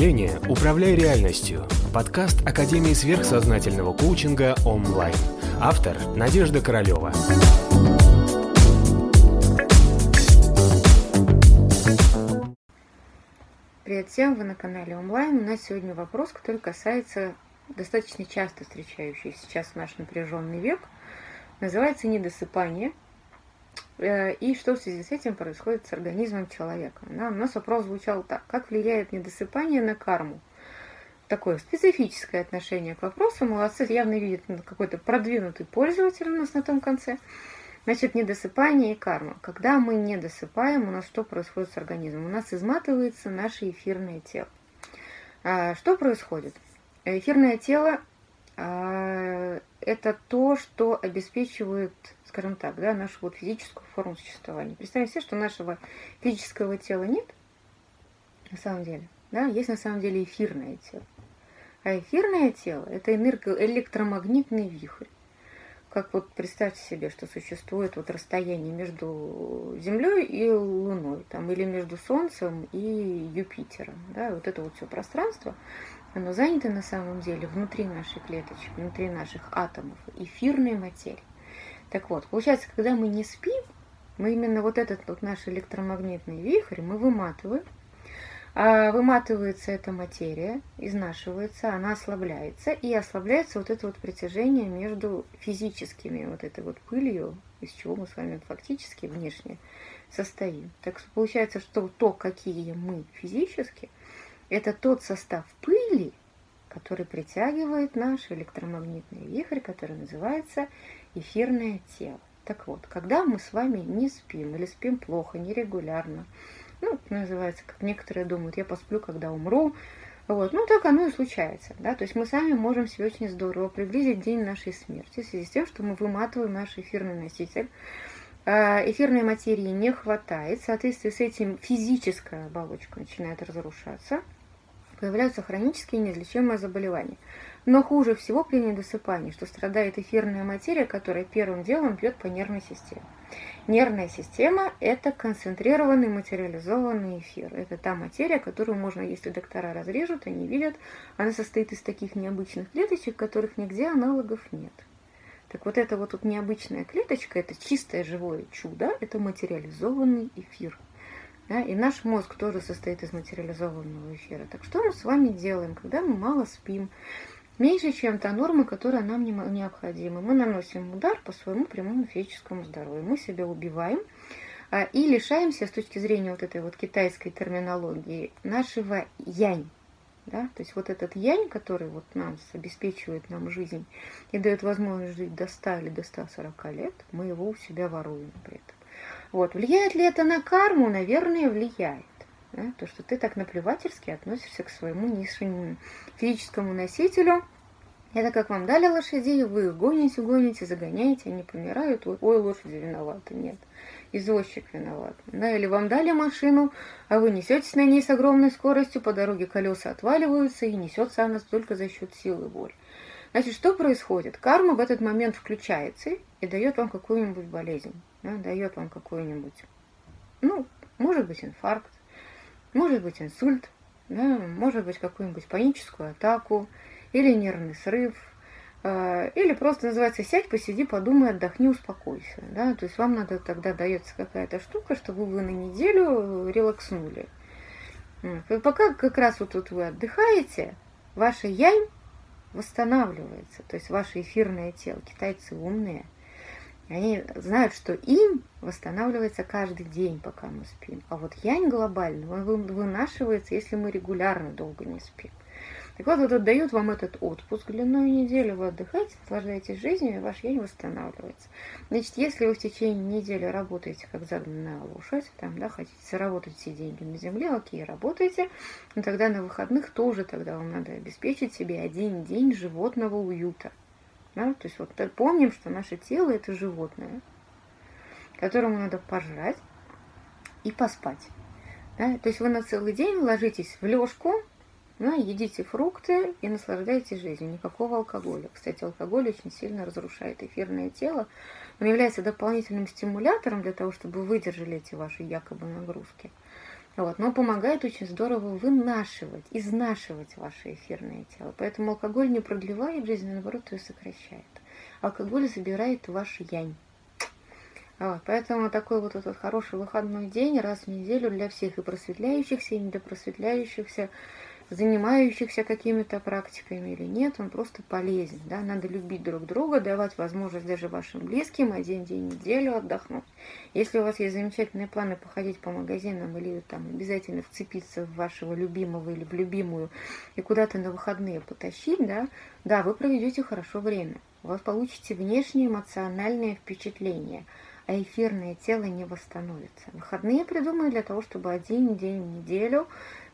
мышления 0.00 0.40
«Управляй 0.48 0.94
реальностью»– 0.94 1.66
подкаст 1.92 2.40
Академии 2.48 2.94
сверхсознательного 2.94 3.92
коучинга 3.92 4.54
онлайн. 4.64 5.14
Автор– 5.60 5.94
Надежда 6.16 6.62
Королева. 6.62 7.12
Привет 13.84 14.08
всем, 14.08 14.36
вы 14.36 14.44
на 14.44 14.54
канале 14.54 14.96
онлайн. 14.96 15.36
У 15.36 15.42
нас 15.42 15.64
сегодня 15.64 15.92
вопрос, 15.92 16.32
который 16.32 16.56
касается 16.56 17.34
достаточно 17.68 18.24
часто 18.24 18.64
встречающийся 18.64 19.38
сейчас 19.46 19.66
в 19.66 19.76
наш 19.76 19.98
напряженный 19.98 20.60
век. 20.60 20.80
Называется 21.60 22.08
недосыпание– 22.08 22.92
и 23.98 24.56
что 24.58 24.74
в 24.74 24.78
связи 24.78 25.02
с 25.02 25.12
этим 25.12 25.34
происходит 25.34 25.86
с 25.86 25.92
организмом 25.92 26.48
человека. 26.48 27.02
Да, 27.10 27.28
у 27.28 27.34
нас 27.34 27.54
вопрос 27.54 27.84
звучал 27.84 28.22
так. 28.22 28.42
Как 28.46 28.70
влияет 28.70 29.12
недосыпание 29.12 29.82
на 29.82 29.94
карму? 29.94 30.40
Такое 31.28 31.58
специфическое 31.58 32.40
отношение 32.40 32.94
к 32.94 33.02
вопросу. 33.02 33.44
Молодцы, 33.44 33.86
явно 33.88 34.18
видит 34.18 34.42
какой-то 34.64 34.98
продвинутый 34.98 35.66
пользователь 35.66 36.28
у 36.30 36.36
нас 36.36 36.54
на 36.54 36.62
том 36.62 36.80
конце. 36.80 37.18
Значит, 37.84 38.14
недосыпание 38.14 38.92
и 38.92 38.98
карма. 38.98 39.38
Когда 39.40 39.78
мы 39.78 39.94
не 39.94 40.16
досыпаем, 40.16 40.88
у 40.88 40.90
нас 40.90 41.06
что 41.06 41.22
происходит 41.22 41.70
с 41.70 41.76
организмом? 41.76 42.26
У 42.26 42.28
нас 42.28 42.52
изматывается 42.52 43.30
наше 43.30 43.70
эфирное 43.70 44.20
тело. 44.20 44.48
А, 45.44 45.74
что 45.74 45.96
происходит? 45.96 46.54
Эфирное 47.04 47.56
тело 47.56 48.00
это 48.60 50.18
то, 50.28 50.56
что 50.56 50.98
обеспечивает 51.00 51.92
скажем 52.30 52.54
так, 52.54 52.76
да, 52.76 52.94
нашу 52.94 53.18
вот 53.22 53.34
физическую 53.34 53.84
форму 53.94 54.16
существования. 54.16 54.76
Представьте 54.76 55.12
себе, 55.12 55.20
что 55.20 55.36
нашего 55.36 55.78
физического 56.20 56.76
тела 56.78 57.02
нет, 57.02 57.26
на 58.52 58.56
самом 58.56 58.84
деле, 58.84 59.08
да, 59.32 59.46
есть 59.46 59.68
на 59.68 59.76
самом 59.76 60.00
деле 60.00 60.22
эфирное 60.22 60.76
тело. 60.90 61.02
А 61.82 61.98
эфирное 61.98 62.52
тело– 62.52 62.86
это 62.90 63.14
электромагнитный 63.14 64.68
вихрь. 64.68 65.06
Как 65.88 66.14
вот 66.14 66.30
представьте 66.30 66.80
себе, 66.80 67.10
что 67.10 67.26
существует 67.26 67.96
вот 67.96 68.10
расстояние 68.10 68.72
между 68.72 69.76
Землей 69.80 70.24
и 70.24 70.48
Луной, 70.48 71.24
там, 71.28 71.50
или 71.50 71.64
между 71.64 71.96
Солнцем 71.96 72.68
и 72.70 72.78
Юпитером. 73.34 73.98
Да, 74.14 74.30
вот 74.30 74.46
это 74.46 74.62
вот 74.62 74.72
все 74.76 74.86
пространство, 74.86 75.56
оно 76.14 76.32
занято 76.32 76.68
на 76.68 76.82
самом 76.82 77.20
деле 77.20 77.46
внутри 77.46 77.84
нашей 77.84 78.20
клеточек, 78.20 78.70
внутри 78.76 79.08
наших 79.08 79.48
атомов, 79.52 79.98
эфирной 80.16 80.76
материи. 80.76 81.22
Так 81.90 82.10
вот, 82.10 82.26
получается, 82.26 82.68
когда 82.74 82.94
мы 82.94 83.08
не 83.08 83.24
спим, 83.24 83.62
мы 84.18 84.32
именно 84.32 84.62
вот 84.62 84.78
этот 84.78 85.00
вот 85.06 85.22
наш 85.22 85.46
электромагнитный 85.48 86.40
вихрь 86.40 86.82
мы 86.82 86.98
выматываем, 86.98 87.64
а 88.54 88.90
выматывается 88.90 89.70
эта 89.70 89.92
материя, 89.92 90.60
изнашивается, 90.76 91.72
она 91.72 91.92
ослабляется, 91.92 92.72
и 92.72 92.92
ослабляется 92.92 93.60
вот 93.60 93.70
это 93.70 93.86
вот 93.86 93.96
притяжение 93.96 94.66
между 94.66 95.24
физическими, 95.38 96.26
вот 96.26 96.42
этой 96.42 96.64
вот 96.64 96.80
пылью, 96.80 97.38
из 97.60 97.70
чего 97.70 97.94
мы 97.94 98.06
с 98.06 98.16
вами 98.16 98.40
фактически 98.48 99.06
внешне 99.06 99.58
состоим. 100.10 100.70
Так 100.82 100.98
что 100.98 101.08
получается, 101.14 101.60
что 101.60 101.88
то, 101.88 102.12
какие 102.12 102.72
мы 102.72 103.04
физически, 103.14 103.88
это 104.50 104.72
тот 104.72 105.02
состав 105.02 105.44
пыли, 105.62 106.12
который 106.68 107.06
притягивает 107.06 107.96
наш 107.96 108.30
электромагнитный 108.30 109.26
вихрь, 109.26 109.60
который 109.60 109.96
называется 109.96 110.68
эфирное 111.14 111.80
тело. 111.98 112.20
Так 112.44 112.66
вот, 112.66 112.86
когда 112.88 113.24
мы 113.24 113.38
с 113.38 113.52
вами 113.52 113.78
не 113.78 114.08
спим 114.08 114.54
или 114.56 114.66
спим 114.66 114.98
плохо, 114.98 115.38
нерегулярно, 115.38 116.26
ну, 116.80 116.98
называется, 117.10 117.62
как 117.66 117.80
некоторые 117.82 118.24
думают, 118.24 118.56
я 118.56 118.64
посплю, 118.64 119.00
когда 119.00 119.30
умру, 119.30 119.74
вот, 120.26 120.52
ну, 120.52 120.66
так 120.66 120.84
оно 120.84 121.06
и 121.06 121.10
случается, 121.10 121.74
да, 121.78 121.94
то 121.94 122.04
есть 122.04 122.14
мы 122.14 122.24
сами 122.24 122.52
можем 122.52 122.86
себе 122.86 123.06
очень 123.06 123.28
здорово 123.28 123.68
приблизить 123.68 124.20
день 124.20 124.44
нашей 124.44 124.72
смерти 124.72 125.22
в 125.22 125.26
связи 125.26 125.44
с 125.44 125.50
тем, 125.50 125.66
что 125.66 125.82
мы 125.82 125.94
выматываем 125.94 126.52
наш 126.52 126.78
эфирный 126.78 127.20
носитель, 127.20 127.68
а, 128.46 128.82
эфирной 128.84 129.22
материи 129.22 129.68
не 129.68 129.92
хватает, 129.92 130.60
в 130.60 130.64
соответствии 130.64 131.10
с 131.10 131.20
этим 131.20 131.58
физическая 131.58 132.46
оболочка 132.46 133.00
начинает 133.00 133.42
разрушаться, 133.42 134.22
появляются 135.00 135.42
хронические 135.42 136.00
неизлечимые 136.00 136.58
заболевания. 136.58 137.16
Но 137.66 137.82
хуже 137.82 138.14
всего 138.14 138.44
при 138.44 138.58
недосыпании, 138.58 139.32
что 139.32 139.46
страдает 139.46 139.98
эфирная 139.98 140.44
материя, 140.44 140.84
которая 140.84 141.24
первым 141.24 141.62
делом 141.62 141.94
бьет 141.94 142.16
по 142.16 142.26
нервной 142.26 142.62
системе. 142.62 143.02
Нервная 143.66 144.08
система– 144.08 144.72
это 144.80 145.12
концентрированный 145.12 146.08
материализованный 146.08 147.18
эфир. 147.18 147.54
Это 147.54 147.76
та 147.76 147.94
материя, 147.94 148.38
которую 148.38 148.78
можно, 148.78 149.00
если 149.00 149.30
доктора 149.30 149.72
разрежут, 149.72 150.26
они 150.26 150.46
видят, 150.46 150.74
она 151.16 151.32
состоит 151.32 151.72
из 151.72 151.80
таких 151.82 152.16
необычных 152.16 152.70
клеточек, 152.70 153.16
которых 153.16 153.56
нигде 153.56 153.88
аналогов 153.88 154.40
нет. 154.52 154.72
Так 155.48 155.66
вот 155.66 155.78
эта 155.78 155.96
вот 155.96 156.10
тут 156.10 156.24
необычная 156.24 156.84
клеточка, 156.84 157.40
это 157.40 157.54
чистое 157.54 158.04
живое 158.04 158.44
чудо, 158.52 158.96
это 159.00 159.18
материализованный 159.18 160.30
эфир. 160.36 160.78
Да? 161.50 161.60
И 161.60 161.74
наш 161.74 162.04
мозг 162.04 162.36
тоже 162.36 162.62
состоит 162.62 163.02
из 163.02 163.12
материализованного 163.12 164.14
эфира. 164.14 164.46
Так 164.50 164.64
что 164.64 164.82
мы 164.82 164.92
с 164.92 165.04
вами 165.04 165.28
делаем, 165.28 165.74
когда 165.74 166.00
мы 166.00 166.16
мало 166.16 166.46
спим? 166.46 166.88
меньше, 167.58 167.92
чем 167.92 168.18
та 168.18 168.32
норма, 168.32 168.64
которая 168.64 169.02
нам 169.02 169.22
необходима. 169.22 170.22
Мы 170.22 170.32
наносим 170.32 170.94
удар 170.94 171.20
по 171.24 171.32
своему 171.32 171.66
прямому 171.66 172.06
физическому 172.06 172.64
здоровью. 172.64 173.04
Мы 173.04 173.18
себя 173.18 173.46
убиваем 173.46 174.00
а, 174.70 174.84
и 174.84 175.06
лишаемся 175.06 175.66
с 175.66 175.70
точки 175.70 175.98
зрения 175.98 176.30
вот 176.30 176.42
этой 176.42 176.62
вот 176.62 176.76
китайской 176.76 177.28
терминологии 177.28 178.32
нашего 178.44 179.04
янь. 179.18 179.68
Да? 180.24 180.48
То 180.54 180.62
есть 180.62 180.74
вот 180.74 180.88
этот 180.88 181.16
янь, 181.16 181.48
который 181.48 181.88
вот 181.88 182.04
нам 182.14 182.38
обеспечивает 182.54 183.28
нам 183.28 183.50
жизнь 183.50 183.84
и 184.32 184.38
дает 184.38 184.62
возможность 184.62 185.18
жить 185.18 185.34
до 185.34 185.46
100 185.46 185.78
или 185.80 185.88
до 185.90 186.02
140 186.02 186.64
лет, 186.72 186.94
мы 187.12 187.26
его 187.26 187.46
у 187.46 187.54
себя 187.56 187.88
воруем 187.88 188.32
при 188.44 188.54
этом. 188.54 188.79
Вот. 189.32 189.54
Влияет 189.54 189.94
ли 189.94 190.04
это 190.04 190.24
на 190.24 190.40
карму? 190.40 190.88
Наверное, 190.88 191.48
влияет. 191.48 192.04
Да? 192.52 192.72
То, 192.78 192.86
что 192.86 193.02
ты 193.02 193.16
так 193.16 193.36
наплевательски 193.36 194.10
относишься 194.10 194.62
к 194.62 194.70
своему 194.70 195.06
низшему 195.08 195.76
физическому 196.16 196.72
носителю. 196.72 197.44
Это 198.12 198.32
как 198.32 198.50
вам 198.50 198.66
дали 198.66 198.88
лошадей, 198.88 199.44
вы 199.44 199.66
их 199.66 199.76
гоните, 199.76 200.20
гоните, 200.20 200.66
загоняете, 200.66 201.30
они 201.30 201.44
помирают, 201.44 202.08
ой, 202.08 202.18
ой 202.20 202.38
лошади 202.38 202.74
виноваты, 202.74 203.34
нет. 203.34 203.54
Извозчик 204.10 204.64
виноват. 204.72 205.14
Да, 205.28 205.56
или 205.56 205.66
вам 205.66 205.86
дали 205.86 206.10
машину, 206.10 206.72
а 207.08 207.20
вы 207.20 207.30
несетесь 207.30 207.76
на 207.76 207.84
ней 207.84 208.02
с 208.02 208.10
огромной 208.10 208.50
скоростью, 208.50 209.00
по 209.00 209.12
дороге 209.12 209.46
колеса 209.46 209.90
отваливаются, 209.90 210.66
и 210.66 210.74
несется 210.74 211.24
она 211.24 211.38
только 211.38 211.76
за 211.76 211.88
счет 211.88 212.12
силы 212.16 212.48
воли. 212.48 212.74
Значит, 213.32 213.54
что 213.54 213.74
происходит? 213.74 214.36
Карма 214.36 214.74
в 214.74 214.80
этот 214.80 215.00
момент 215.00 215.36
включается 215.36 216.10
и 216.40 216.46
дает 216.46 216.76
вам 216.76 216.88
какую-нибудь 216.88 217.46
болезнь, 217.46 217.94
да, 218.22 218.36
дает 218.36 218.76
вам 218.76 218.88
какой-нибудь, 218.88 219.64
ну, 220.40 220.66
может 220.98 221.26
быть, 221.26 221.44
инфаркт, 221.44 221.92
может 222.72 223.02
быть 223.02 223.22
инсульт, 223.22 223.70
да, 224.08 224.38
может 224.38 224.84
быть 224.84 224.98
какую-нибудь 224.98 225.46
паническую 225.46 226.10
атаку 226.10 226.68
или 227.12 227.32
нервный 227.32 227.76
срыв, 227.76 228.16
э, 228.82 229.30
или 229.36 229.52
просто 229.54 229.88
называется 229.88 230.24
сядь, 230.24 230.48
посиди, 230.48 230.84
подумай, 230.84 231.30
отдохни, 231.30 231.68
успокойся. 231.68 232.42
Да? 232.52 232.74
То 232.74 232.86
есть 232.86 232.98
вам 232.98 233.14
надо 233.14 233.38
тогда 233.38 233.72
дается 233.72 234.12
какая-то 234.16 234.58
штука, 234.58 234.96
чтобы 234.96 235.24
вы 235.26 235.42
на 235.42 235.50
неделю 235.50 236.48
релакснули. 236.48 237.28
И 238.22 238.58
пока 238.58 238.92
как 238.94 239.16
раз 239.16 239.40
вот 239.40 239.50
тут 239.50 239.70
вы 239.70 239.86
отдыхаете, 239.86 240.74
ваша 241.14 241.46
янь 241.46 241.88
восстанавливается, 242.52 243.62
то 243.68 243.76
есть 243.76 243.90
ваше 243.90 244.22
эфирное 244.22 244.72
тело. 244.72 245.00
Китайцы 245.02 245.54
умные– 245.54 246.04
они 246.90 247.22
знают, 247.36 247.72
что 247.72 247.92
им 247.92 248.42
восстанавливается 248.60 249.44
каждый 249.44 249.86
день, 249.86 250.18
пока 250.18 250.48
мы 250.48 250.64
спим. 250.64 251.04
А 251.08 251.16
вот 251.16 251.34
янь 251.44 251.68
глобально, 251.68 252.32
он 252.32 252.66
вынашивается, 252.66 253.54
если 253.54 253.76
мы 253.76 253.92
регулярно 253.92 254.50
долго 254.50 254.84
не 254.84 254.98
спим. 254.98 255.30
Так 256.00 256.06
вот, 256.06 256.30
вот 256.30 256.44
дают 256.44 256.72
вам 256.72 256.88
этот 256.88 257.18
отпуск 257.20 257.66
длиной 257.66 258.10
недели, 258.10 258.52
вы 258.52 258.68
отдыхаете, 258.68 259.14
наслаждаетесь 259.20 259.82
жизнью, 259.82 260.16
и 260.16 260.18
ваш 260.18 260.42
янь 260.42 260.58
восстанавливается. 260.58 261.50
Значит, 261.90 262.14
если 262.16 262.46
вы 262.46 262.54
в 262.54 262.58
течение 262.58 263.18
недели 263.18 263.44
работаете 263.44 264.08
как 264.10 264.24
заданная 264.24 264.80
лошадь, 264.80 265.30
там, 265.36 265.58
да, 265.58 265.68
хотите 265.68 265.98
заработать 266.10 266.56
все 266.56 266.70
деньги 266.70 267.04
на 267.04 267.18
земле, 267.18 267.50
окей, 267.50 267.84
работаете, 267.84 268.48
но 268.94 269.02
тогда 269.02 269.28
на 269.28 269.42
выходных 269.42 269.90
тоже 269.90 270.24
тогда 270.24 270.56
вам 270.56 270.72
надо 270.72 270.92
обеспечить 270.92 271.52
себе 271.52 271.82
один 271.82 272.24
день 272.24 272.54
животного 272.54 273.16
уюта. 273.16 273.70
Да? 274.34 274.54
То 274.54 274.68
есть 274.68 274.78
вот 274.78 274.94
помним, 275.16 275.52
что 275.52 275.68
наше 275.68 275.98
тело 275.98 276.30
это 276.30 276.54
животное, 276.54 277.20
которому 278.38 278.78
надо 278.78 278.96
пожрать 278.96 279.58
и 280.64 280.72
поспать. 280.72 281.28
Да? 281.98 282.16
То 282.16 282.30
есть 282.30 282.40
вы 282.40 282.48
на 282.48 282.62
целый 282.62 282.94
день 282.94 283.16
ложитесь 283.16 283.76
в 283.82 283.84
лёжку, 283.84 284.42
да, 285.00 285.14
едите 285.14 285.64
фрукты 285.64 286.34
и 286.42 286.48
наслаждаетесь 286.48 287.20
жизнью. 287.20 287.52
Никакого 287.52 287.96
алкоголя. 287.96 288.50
Кстати, 288.52 288.84
алкоголь 288.84 289.30
очень 289.30 289.50
сильно 289.50 289.86
разрушает 289.86 290.42
эфирное 290.42 290.90
тело. 290.90 291.26
Он 291.80 291.86
является 291.86 292.20
дополнительным 292.20 292.86
стимулятором 292.86 293.62
для 293.62 293.72
того, 293.72 293.92
чтобы 293.92 294.20
вы 294.20 294.26
выдержали 294.26 294.76
эти 294.76 294.94
ваши 294.94 295.22
якобы 295.22 295.66
нагрузки. 295.66 296.30
Вот, 296.98 297.18
но 297.18 297.32
помогает 297.32 297.82
очень 297.82 298.06
здорово 298.06 298.58
вынашивать, 298.58 299.46
изнашивать 299.50 300.36
ваше 300.36 300.74
эфирное 300.74 301.24
тело. 301.38 301.54
Поэтому 301.56 301.92
алкоголь 301.92 302.30
не 302.30 302.40
продлевает 302.40 303.06
жизнь, 303.06 303.30
а 303.30 303.32
наоборот 303.32 303.72
ее 303.72 303.78
сокращает. 303.78 304.44
Алкоголь 305.00 305.48
забирает 305.48 306.08
ваш 306.08 306.40
янь. 306.40 306.74
Вот, 307.98 308.20
поэтому 308.26 308.68
такой 308.68 309.00
вот 309.00 309.14
этот 309.14 309.36
хороший 309.38 309.78
выходной 309.78 310.26
день 310.26 310.60
раз 310.60 310.80
в 310.80 310.88
неделю 310.88 311.30
для 311.30 311.48
всех 311.48 311.78
и 311.78 311.82
просветляющихся, 311.82 312.74
и 312.74 312.78
не 312.78 312.90
для 312.90 313.00
просветляющихся 313.00 314.10
занимающихся 314.70 315.64
какими-то 315.64 316.20
практиками 316.20 316.90
или 316.90 317.04
нет, 317.04 317.34
он 317.38 317.50
просто 317.50 317.82
полезен. 317.82 318.40
Да? 318.46 318.60
Надо 318.60 318.88
любить 318.88 319.22
друг 319.22 319.44
друга, 319.44 319.80
давать 319.80 320.16
возможность 320.16 320.66
даже 320.66 320.88
вашим 320.88 321.20
близким 321.20 321.72
один 321.72 322.04
день 322.04 322.30
в 322.30 322.34
неделю 322.34 322.76
отдохнуть. 322.76 323.24
Если 323.74 323.98
у 323.98 324.04
вас 324.04 324.20
есть 324.20 324.34
замечательные 324.34 324.86
планы 324.86 325.16
походить 325.16 325.58
по 325.58 325.70
магазинам 325.70 326.36
или 326.38 326.62
там 326.68 326.86
обязательно 326.86 327.42
вцепиться 327.42 328.06
в 328.06 328.14
вашего 328.14 328.54
любимого 328.54 329.10
или 329.10 329.24
в 329.24 329.32
любимую 329.32 329.90
и 330.36 330.42
куда-то 330.42 330.78
на 330.78 330.92
выходные 330.92 331.40
потащить, 331.40 332.06
да, 332.06 332.28
да, 332.64 332.82
вы 332.82 332.94
проведете 332.94 333.42
хорошо 333.42 333.80
время. 333.80 334.16
Вас 334.42 334.60
получите 334.60 335.14
внешнее 335.14 335.66
эмоциональное 335.66 336.54
впечатление– 336.54 337.44
а 337.90 338.00
эфирное 338.00 338.54
тело 338.54 338.84
не 338.84 339.04
восстановится. 339.04 339.90
Выходные 339.92 340.44
придуманы 340.44 340.92
для 340.92 341.02
того, 341.02 341.22
чтобы 341.22 341.50
один 341.50 341.96
день 341.96 342.22
в 342.22 342.26
неделю 342.36 342.86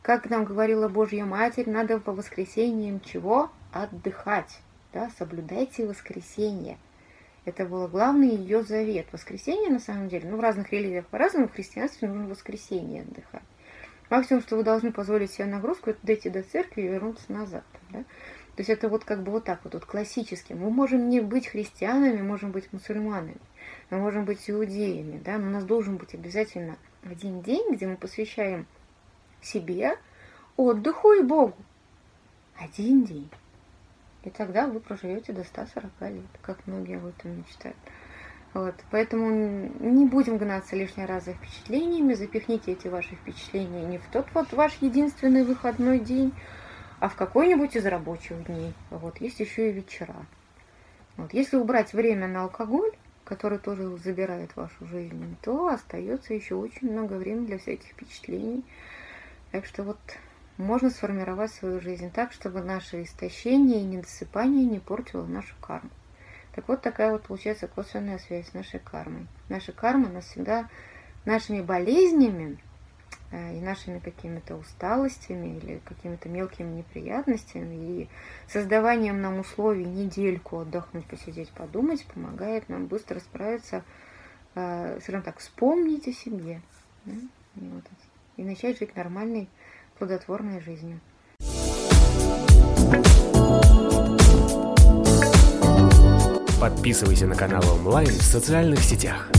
как 0.07 0.31
нам 0.31 0.45
говорила 0.45 0.87
Божья 0.87 1.25
Матерь, 1.25 1.69
надо 1.69 1.99
по 1.99 2.13
воскресеньям 2.13 3.01
чего? 3.01 3.51
Отдыхать. 3.73 4.61
Да? 4.93 5.11
Соблюдайте 5.19 5.85
воскресенье. 5.85 6.79
Это 7.45 7.65
был 7.65 7.89
главный 7.89 8.29
ее 8.29 8.63
завет. 8.63 9.07
Воскресенье, 9.11 9.69
на 9.69 9.81
самом 9.81 10.09
деле, 10.09 10.31
ну, 10.31 10.37
в 10.37 10.41
разных 10.41 10.71
религиях 10.71 11.09
по-разному, 11.09 11.49
в 11.49 11.55
христианстве 11.55 12.07
нужно 12.07 12.29
воскресенье 12.29 13.03
отдыхать. 13.03 13.43
Максимум, 14.09 14.43
что 14.43 14.55
вы 14.55 14.63
должны 14.63 14.93
позволить 14.93 15.33
себе 15.33 15.47
нагрузку, 15.47 15.91
это 15.91 15.99
дойти 16.05 16.31
до 16.31 16.45
церкви 16.45 16.83
и 16.83 16.89
вернуться 16.89 17.33
назад. 17.33 17.65
Да? 17.91 17.99
То 17.99 18.59
есть 18.59 18.71
это 18.71 18.89
вот 18.89 19.03
как 19.03 19.25
бы 19.25 19.33
вот 19.33 19.43
так 19.43 19.59
вот, 19.65 19.75
вот 19.75 19.87
классически. 19.87 20.53
Мы 20.53 20.71
можем 20.71 21.09
не 21.09 21.19
быть 21.19 21.49
христианами, 21.49 22.23
можем 22.23 22.53
быть 22.53 22.73
мусульманами, 22.73 23.39
мы 23.91 23.99
можем 23.99 24.25
быть 24.25 24.49
иудеями, 24.49 25.21
да, 25.25 25.37
но 25.37 25.49
у 25.49 25.51
нас 25.51 25.65
должен 25.65 25.97
быть 25.97 26.15
обязательно 26.15 26.77
один 27.03 27.43
день, 27.43 27.75
где 27.75 27.89
мы 27.89 27.97
посвящаем 27.97 28.69
себе, 29.47 29.99
отдыху 30.57 31.13
и 31.13 31.23
Богу. 31.23 31.57
Один 32.59 33.05
день. 33.05 33.31
И 34.25 34.31
тогда 34.31 34.67
вы 34.67 34.81
проживете 34.81 35.33
до 35.33 35.45
140 35.45 35.91
лет, 36.01 36.25
как 36.43 36.67
многие 36.67 36.97
об 36.97 37.07
этом 37.07 37.39
мечтают. 37.39 37.77
Вот, 38.55 38.75
поэтому 38.91 39.31
не 39.81 40.07
будем 40.07 40.39
гнаться 40.39 40.77
лишний 40.77 41.05
раз 41.05 41.27
за 41.27 41.35
впечатлениями, 41.35 42.15
запихните 42.15 42.73
эти 42.73 42.89
ваши 42.89 43.15
впечатления 43.15 43.85
не 43.85 43.99
в 43.99 44.07
тот 44.11 44.27
вот 44.33 44.53
ваш 44.53 44.79
единственный 44.81 45.45
выходной 45.45 45.99
день, 45.99 46.33
а 46.99 47.11
в 47.11 47.17
какой-нибудь 47.17 47.77
из 47.77 47.85
рабочих 47.85 48.47
дней. 48.47 48.73
Вот, 48.91 49.21
есть 49.21 49.41
еще 49.41 49.69
и 49.69 49.73
вечера. 49.73 50.17
Вот, 51.19 51.35
если 51.35 51.57
убрать 51.57 51.93
время 51.93 52.29
на 52.29 52.45
алкоголь, 52.45 52.93
который 53.25 53.59
тоже 53.59 53.95
забирает 53.99 54.57
вашу 54.57 54.87
жизнь, 54.87 55.37
то 55.43 55.69
остается 55.69 56.33
еще 56.33 56.55
очень 56.55 56.91
много 56.91 57.15
времени 57.15 57.47
для 57.47 57.59
всяких 57.59 57.91
впечатлений, 57.91 58.65
так 59.53 59.67
что 59.67 59.83
вот 59.83 59.99
можно 60.59 60.91
сформировать 60.91 61.53
свою 61.53 61.81
жизнь 61.81 62.11
так, 62.11 62.33
чтобы 62.33 62.63
наше 62.63 63.03
истощение 63.03 63.81
и 63.81 63.85
недосыпание 63.85 64.65
не 64.65 64.79
портило 64.79 65.27
нашу 65.27 65.55
карму. 65.61 65.91
Так 66.55 66.69
вот 66.69 66.81
такая 66.81 67.13
вот 67.13 67.25
получается 67.25 67.69
косвенная 67.69 68.19
связь 68.19 68.49
с 68.49 68.55
нашей 68.55 68.81
кармой. 68.81 69.27
Наша 69.51 69.73
карма 69.73 70.09
нас 70.09 70.25
всегда 70.25 70.71
нашими 71.27 71.61
болезнями 71.61 72.59
э, 73.31 73.59
и 73.59 73.61
нашими 73.61 73.99
какими-то 73.99 74.57
усталостями 74.57 75.59
или 75.59 75.83
какими-то 75.85 76.31
мелкими 76.31 76.79
неприятностями 76.79 77.75
и 77.75 78.09
создаванием 78.49 79.21
нам 79.21 79.41
условий 79.41 79.85
недельку 79.85 80.61
отдохнуть, 80.61 81.05
посидеть, 81.05 81.51
подумать, 81.51 82.07
помогает 82.07 82.71
нам 82.71 82.87
быстро 82.87 83.19
справиться, 83.21 83.85
э, 84.55 84.99
скажем 85.03 85.21
так, 85.21 85.39
вспомнить 85.39 86.09
о 86.09 86.13
себе. 86.13 86.63
Да? 87.05 87.13
И 87.13 87.69
вот 87.69 87.85
и 88.37 88.43
начать 88.43 88.79
жить 88.79 88.95
нормальной, 88.97 89.49
плодотворной 89.99 90.61
жизнью. 90.61 91.01
Подписывайся 96.61 97.27
на 97.27 97.35
канал 97.35 97.63
онлайн 97.75 98.09
в 98.09 98.23
социальных 98.23 98.81
сетях. 98.81 99.31